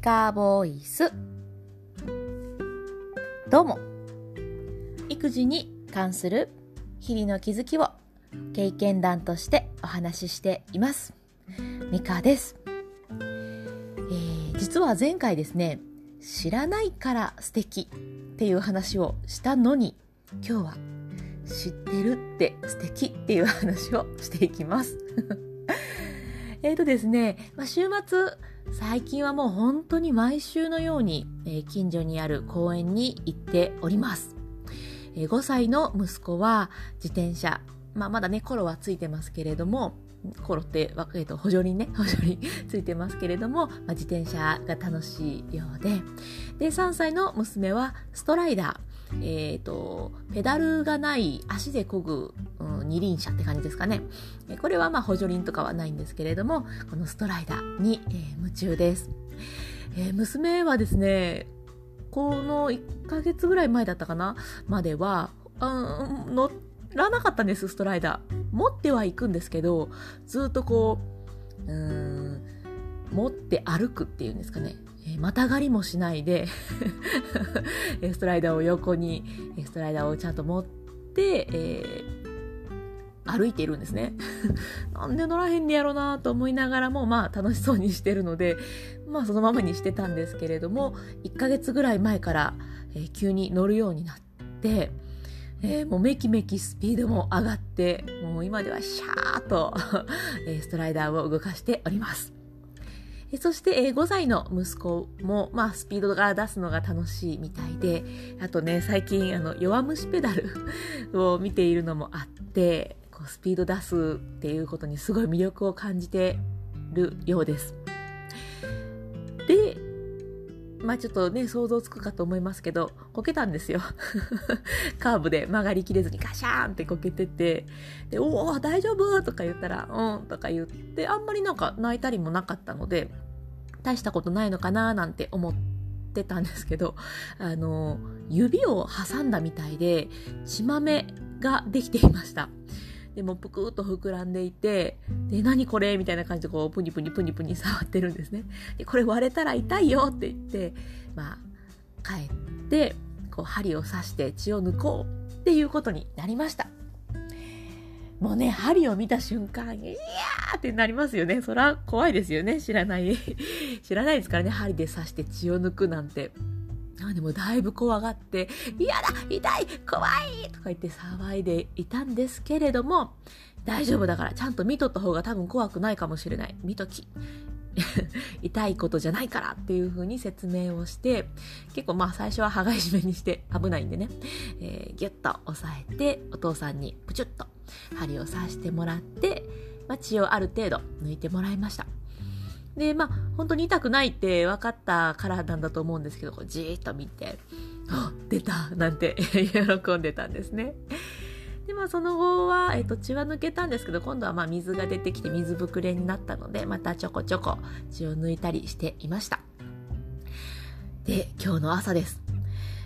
[0.00, 1.12] カボイス。
[3.50, 3.78] どうも。
[5.08, 6.50] 育児に関する
[7.00, 7.88] 日々の気づきを
[8.54, 11.14] 経験談としてお話ししています。
[11.90, 12.54] ミカです、
[13.10, 15.80] えー、実は前回ですね
[16.20, 17.96] 知らないから素敵っ
[18.36, 19.96] ていう話をしたのに
[20.46, 20.74] 今日は
[21.44, 24.96] 知ってるって素敵っていう話をしていきます。
[26.62, 28.18] えっとですね、まあ、週末
[28.72, 34.36] 最近はもう本当に毎週のように、えー、近所にある公園に行っております。
[35.14, 37.60] えー、5歳の息子は自転車、
[37.94, 39.94] まあ、まだね、コロはついてますけれども、
[40.42, 46.02] コロって、えー、と補助輪ね、 補助輪ついてますけれども、まあ、自転車が楽しいようで、
[46.58, 54.02] で、3歳の娘はストライダー、えっ、ー、と、ペダルがない足で漕ぐ、うん、二輪車って感じですかね。
[54.60, 59.10] これはまあ補助輪とかはないんですけれども、このストライダーに、えー、夢中です。
[59.96, 61.46] えー、娘はですね、
[62.10, 66.50] この1ヶ月ぐらい前だったかなまでは、うん、乗
[66.94, 68.44] らなかったんです、ストライダー。
[68.52, 69.88] 持ってはいくんですけど、
[70.26, 70.98] ずっとこ
[71.66, 72.42] う、うん、
[73.12, 74.76] 持って歩くっていうんですかね。
[75.14, 76.46] えまたがりもしないで
[78.12, 79.24] ストライダーを横に、
[79.64, 84.14] ストライダーをちゃんと持って、えー、歩いているんですね。
[84.92, 88.56] なんで乗らへんねやろなと思いながらも、まあ楽しそうにしてるので、
[89.06, 92.54] まあそのままにしてたんですけれども、1ヶ月ぐらい前から、
[92.94, 94.16] えー、急に乗るようになっ
[94.60, 94.90] て、
[95.62, 99.74] えー、もうめきめきスピードも上がって、もう今ではシャーっと
[100.62, 102.37] ストライダーを動かしております。
[103.36, 108.02] そして、5歳の息子も、まあ、スピードが出すのが楽しいみたいで、
[108.40, 110.54] あとね、最近、あの、弱虫ペダル
[111.12, 116.38] を見ているのもあって、こうスピード出すっていうことにすごい魅力を感じて
[116.92, 117.74] るようです。
[119.48, 119.77] で、
[120.88, 123.82] まあちょっとね、想像つくかと思いますけど、こけたんですよ。
[124.98, 127.66] カーブで曲がりきれずにガシャーンってこけてて、
[128.08, 129.22] で、おお、大丈夫？
[129.22, 133.10] とか言ったら、うんとか言って、あんまりなんか泣いたりもなかったので、
[133.82, 135.54] 大したことないのかななんて思っ
[136.14, 136.94] てたんですけど、
[137.38, 137.98] あの、
[138.30, 140.08] 指を挟んだみたいで、
[140.46, 141.06] 血豆
[141.38, 142.48] ができていました。
[143.18, 144.96] でもぷくっと膨らんでいて、
[145.26, 148.44] で、何これみたいな感じでこう、プニプニプニプニ触ってるんですね。
[148.76, 150.72] で、これ割れたら痛いよって言って、
[151.16, 151.38] まあ、
[152.08, 152.36] 帰っ
[152.68, 152.94] て、
[153.32, 156.68] こう、針を刺して血を抜こうっていうことになりました。
[158.20, 161.42] もうね、針を見た瞬間、いやーってなりますよね。
[161.42, 162.60] そら怖いですよね。
[162.60, 163.16] 知らない。
[163.82, 166.30] 知らないですからね、針で刺して血を抜くなんて。
[167.14, 168.48] でもだいぶ怖がって、
[168.78, 170.08] 嫌だ痛い怖
[170.46, 173.14] いとか言って騒いでいたんですけれども、
[173.64, 176.56] 大丈夫だからちゃんと見とった方が多分怖くないかもしれない。
[176.62, 177.06] 見とき。
[178.42, 181.28] 痛いことじゃないからっていう風に説明をして、
[181.74, 184.08] 結構まあ最初は羽交い締めにして危ないんでね、
[184.60, 187.46] えー、ギュッと押さえてお父さんにプチュッと
[187.96, 189.44] 針を刺してもらって、
[189.86, 191.86] まあ、血をある程度抜いてもらいました。
[192.78, 197.38] で、まあ、本当に痛くないって分かったからなんだと思うんですけど、こうじーっと見て、
[197.90, 200.74] あ、出たなんて 喜んでたんですね。
[201.66, 207.58] で、まあ、その後は、えっと、血は抜けたんですけど、今度はまあ、水が出てきて水ぶくれになったので、またちょこちょこ
[207.90, 209.40] 血を抜いたりしていました。
[211.04, 212.22] で、今日の朝です。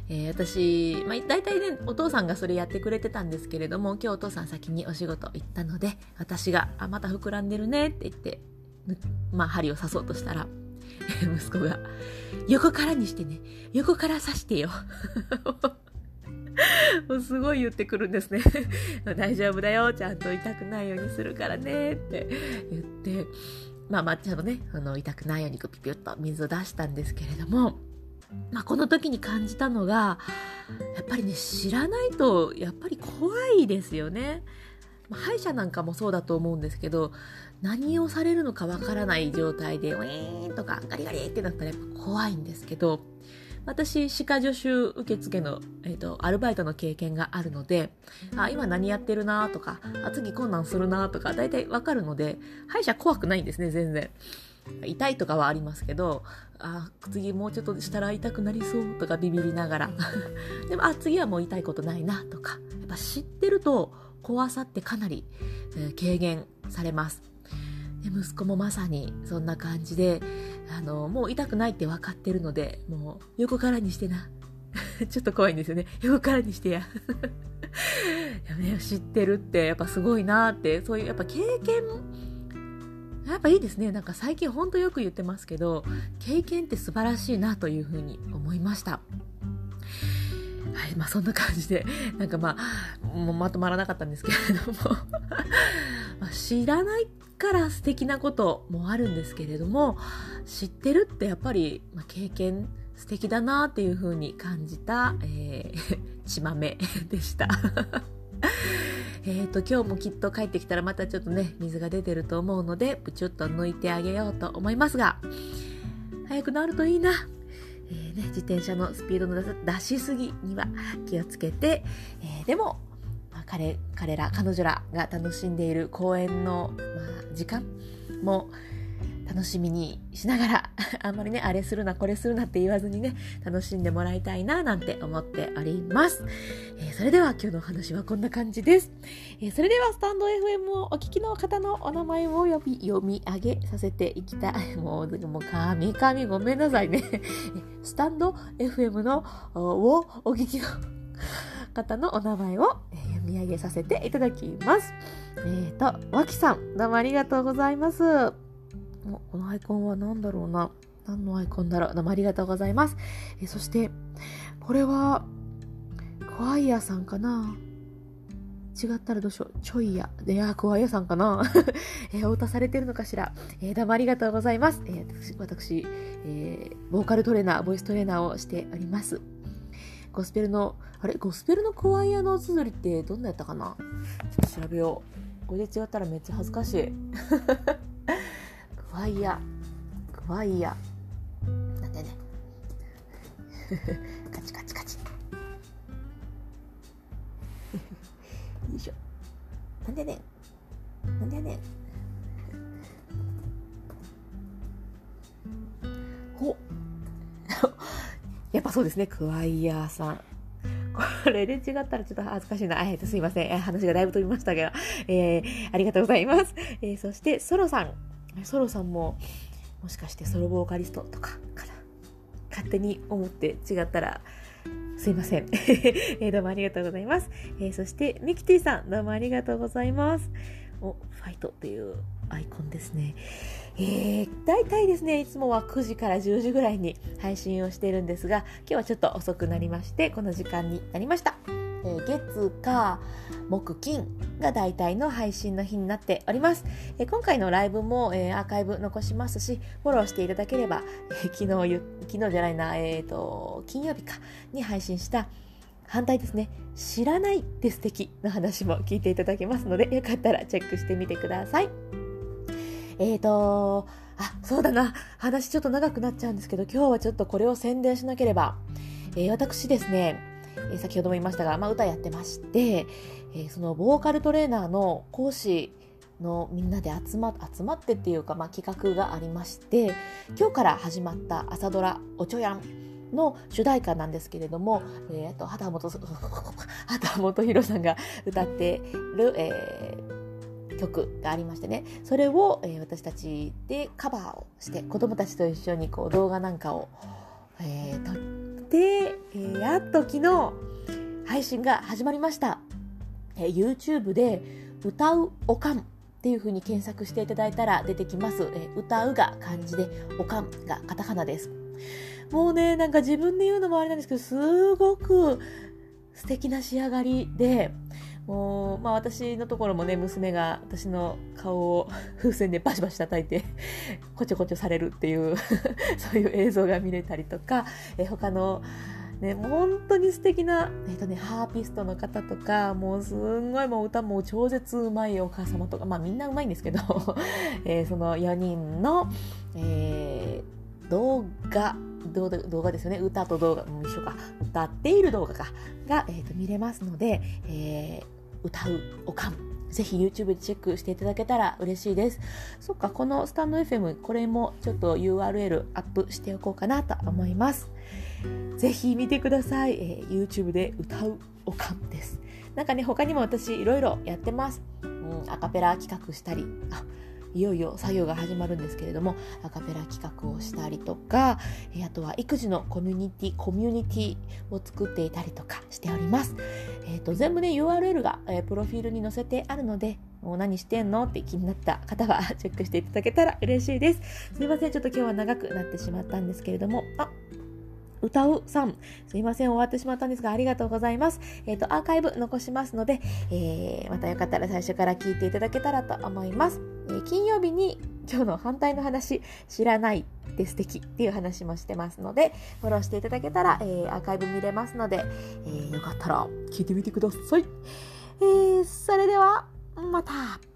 [0.09, 8.41] えー、私、まあ、大体ね、お父さんがそれやってくれてたんですけれども、今日お父さん先にお仕事行ったので、私が、あ、また膨らんでるねって言って、
[9.32, 10.47] まあ、針を刺そうとしたら、
[11.37, 11.78] 息子が、
[12.48, 13.41] 横からにしてね、
[13.72, 14.70] 横から刺してよ。
[17.09, 18.43] もうすごい言ってくるんですね。
[19.16, 22.28] 大丈夫だよ、ちゃんと痛くないようにするからねって
[22.70, 23.26] 言って、
[23.88, 27.81] まあまあちゃんとね、あの痛くないようにピピュッと水を出したんですけれども、
[28.50, 30.19] まあこの時に感じたのが、
[30.97, 34.43] やっぱりね、知らないとやっぱり怖いですよね。
[35.10, 37.12] 歯医者なんかもそうだと思うんですけど
[37.60, 43.00] 何をされるのかわからない状態でウィーンとかガリガリってなったらやっぱ怖いんですけど
[43.64, 44.70] 私歯科助手
[45.00, 47.90] 受付の、えーと、アルバイトの経験があるので
[48.37, 54.10] あ今何やってるなとかあ次困難するなとか大体わかるので歯医者怖くないんですね全然。
[54.84, 56.22] 痛いとかはありますけど、
[56.58, 59.90] あ、次もうちょっとしたら痛くなりそうとかビビりながら。
[60.69, 62.58] でも、あ、次はもう痛いことないなとか。
[62.81, 63.93] やっぱ知ってると
[64.23, 65.25] 怖さってかなり、
[65.77, 67.23] え、軽減されます。
[68.03, 70.21] で息子もまさにそんな感じで、
[70.77, 74.29] あの、もう痛くないって分かってるので、もう横からにしてな。
[75.11, 75.87] ちょっと怖いんですよね。
[76.01, 76.83] 横からにしてや。
[78.49, 81.83] やね、知ってるってやっぱすごいなって、そういうやっぱ経験
[83.27, 85.85] やっぱいいですねなんか最近ほんとよく言ってますけど
[86.19, 89.01] 経験って素晴らしいなというふうに思いました
[90.75, 91.85] はいまあそんな感じで
[92.19, 94.97] なんかまあもうまとまらなかったんですけれども。
[96.21, 97.09] ま知らない
[97.43, 99.99] から素敵なこともあるんですけれども
[100.47, 106.79] 知ってるってやっぱり、まあ、経験素敵だなっていうふうに感じた、えー、 血豆
[107.09, 107.49] でした。
[109.25, 115.19] えっと今日もきっと帰ってきたらまたちょっとね水が出てると思うのでプチュッと抜いてあげようと思いますが
[116.29, 120.67] 早く治るといいな、ーね、自転車のスピードの出しすぎには
[121.09, 121.82] 気をつけて、
[122.23, 122.81] えー、でも、
[123.31, 127.64] まあ、彼彼ら彼女らが楽しんでいる公園の、まあ、時間
[128.23, 128.50] も
[129.32, 130.70] 楽しみにしながら
[131.02, 136.23] あんまりねあれするなこれするなって言わずにね楽しんでもらいたいななんて思っております、
[136.79, 138.93] えー、それでは今日のお話はこんな感じです、
[139.40, 147.02] えー、それではスタンド FM をお聞きの方のお名前を呼び読み上げさせていきたい もうもう神々ごめんなさいね
[147.82, 149.25] スタンド FM の
[149.55, 150.67] をお聞きの
[151.73, 152.76] 方のお名前を
[153.06, 154.93] 読み上げさせていただきます。
[155.38, 158.42] えっ、ー、と、わきさん、どうもありがとうございます。
[159.31, 160.70] このアイコンは何だろうな。
[161.06, 161.94] 何のアイコンだろう。
[161.94, 162.96] どうもありがとうございます。
[163.40, 163.90] えそして、
[164.60, 165.25] これは、
[166.37, 167.56] クワイヤさんかな
[168.81, 169.60] 違ったらどうしよう。
[169.60, 170.08] ちょいや。
[170.26, 171.43] いや、クワイヤさんかな
[172.14, 173.32] えー、お歌されてるのかしら。
[173.60, 174.81] えー、どうもありがとうございます。
[174.87, 175.84] えー、私、
[176.25, 179.20] えー、ボーカルトレーナー、ボイストレーナーをしております。
[180.12, 181.14] ゴスペルの、あれ？
[181.14, 183.76] ゴスペルのクワイヤの綴りってどんなやったかな？
[183.78, 185.02] ちょっと調べよ
[185.44, 185.46] う。
[185.46, 186.93] これで違ったらめっちゃ恥ずかしい。
[188.93, 189.41] クワイヤ。
[190.12, 190.77] クワイヤ。
[191.81, 192.11] なんでね。
[194.31, 194.99] カチカチカチ。
[194.99, 195.03] よ
[198.77, 198.93] いしょ。
[199.87, 200.19] なんでね
[201.06, 201.59] なんでね
[206.37, 206.55] ほ。
[208.53, 209.06] やっぱそうですね。
[209.06, 210.21] クワイヤーさん。
[211.25, 212.83] これで違ったらちょっと恥ずかしいな。
[212.83, 213.59] えっと、すいません。
[213.59, 214.71] 話がだいぶ飛びましたけど、
[215.09, 216.55] えー、ありがとうございます。
[216.83, 218.12] えー、そして、ソロさん。
[218.44, 219.19] ソロさんも
[219.82, 221.73] もしかしてソロボーカリストとかかな。
[222.50, 224.20] 勝手に思って違ったら
[224.99, 225.46] すいません、
[226.20, 230.31] えどうもありがとうございます、えー、そしてミキティさんどうもありがとうございます。
[230.81, 231.96] おファイトという
[232.29, 233.14] アイコンですね。
[233.76, 242.99] えー、大体ですねいつもは9時から10時ぐらいに配信をしているんですが今日はちょっと遅くなりましてこの時間になりましたえー、月火
[243.49, 244.06] 木金
[244.40, 246.64] が大体の配信の日になっております、
[246.99, 254.14] えー、今回のライブも、えー、アーカイブ残しますしフォローしていただければ、え昨日昨日じゃないな、えーと、金曜日か
[254.52, 255.29] に配信した
[255.87, 256.49] 反対ですね。
[256.75, 261.69] 知らないって素敵の話も聞いていただけますのでよかったらチェックしてみてください。
[262.99, 263.87] えーと
[264.19, 264.94] あそうだな。
[265.19, 268.56] 話ちょっと長くなっちゃうんですけど今日はちょっとこれを宣伝しなければ、
[269.17, 270.31] え私ですね
[270.70, 272.87] え、先ほども言いましたが、まあ、歌やってまして、
[273.35, 275.73] え、そのボーカルトレーナーの講師
[276.23, 279.94] のみんなで集ま集まってっていうか、まあ、企画がありまして
[280.38, 282.62] 今日から始まった朝ドラ「おちょやん」
[283.12, 285.91] の主題歌なんですけれども、えー、あと畑本
[286.87, 288.81] 畑本博さんが歌って
[289.17, 291.85] る、えー、曲がありましてね。
[292.04, 296.88] それを、えー、私たちでカバーをして子どもたちと一緒にこう動画なんかを、
[297.61, 298.32] えー、撮って、
[298.75, 300.52] えー、やっと昨日
[301.26, 302.59] 配信が始まりました、
[303.37, 304.43] えー、YouTube で
[304.83, 305.83] 「歌うおかん」っ
[306.23, 309.88] ていう風に検索していただいたら出てきます、えー、歌うが漢字で
[310.19, 311.50] おかんがカタカナです。
[312.31, 315.38] もうねなんか自分で言うのもあれなんですけどすごく
[316.14, 317.73] 素敵な仕上がりで
[318.26, 321.88] もう、まあ私のところもね、娘が私の顔を
[322.19, 323.45] 風船でバシバシ叩いて、
[324.14, 325.37] こちょこちょされるっていう
[325.99, 327.64] そういう映像が見れたりとか、
[327.99, 328.62] え他の、
[329.21, 336.81] ね、本当に素敵な、えっ、とね、ハーピストの方とか、もうすんごいもう歌も超絶うまいお母様とか、まあみんなうまいんですけど、
[337.64, 339.09] えー、その4人の、
[339.57, 341.76] えー、動画、
[342.09, 342.99] 動画動画ですよね。
[342.99, 344.14] 歌と動画、一緒か。
[344.42, 345.47] 歌っている動画か。
[345.87, 349.52] が、えーと、見れますので、えー、歌うおかん。
[349.71, 352.21] ぜひ YouTube でチェックしていただけたら嬉しいです。
[352.61, 357.71] そっか、このスタンド FM、これもちょっと URL アップしておこうかなと思います。
[358.59, 359.73] ぜひ見てください。
[359.73, 362.21] えー、YouTube で歌うおかんです。
[362.54, 364.61] なんかね、他にも私いろいろやってます。
[364.82, 366.44] うん、アカペラ企画したり。
[366.71, 366.85] あ
[367.35, 371.39] いよいよ作業が始まるんですけれどもアカペラ企画をしたりとか、
[371.75, 374.17] えあとは育児のコミュニティコミュニティ
[374.51, 376.35] を作っていたりとかしております、
[376.87, 384.01] えーと、全部ね URL が、えー、プロフィールに載せてあるのでもう何してんのって気になった方は チェックしていただけたら嬉しいです。
[384.37, 387.11] すいません、ちょっと今日は長くなってしまったんですけれども、あ、
[388.02, 391.21] 歌うさん、すいません、終わってしまったんですが、ありがとうございます。
[391.47, 396.61] えっ、ー、と、アーカイブ残しますので、えー、またよかったら最初から聞いていただけたらと思います。
[396.88, 397.78] えー、金曜日に
[398.11, 405.04] 今日の反対の話、知らないって素敵っていう話もしてますので、フォローしていただけたら、えー、アーカイブ見れますので、
[405.47, 407.44] えー、よかったら聞いてみてください。
[408.21, 410.51] えー、それでは、また。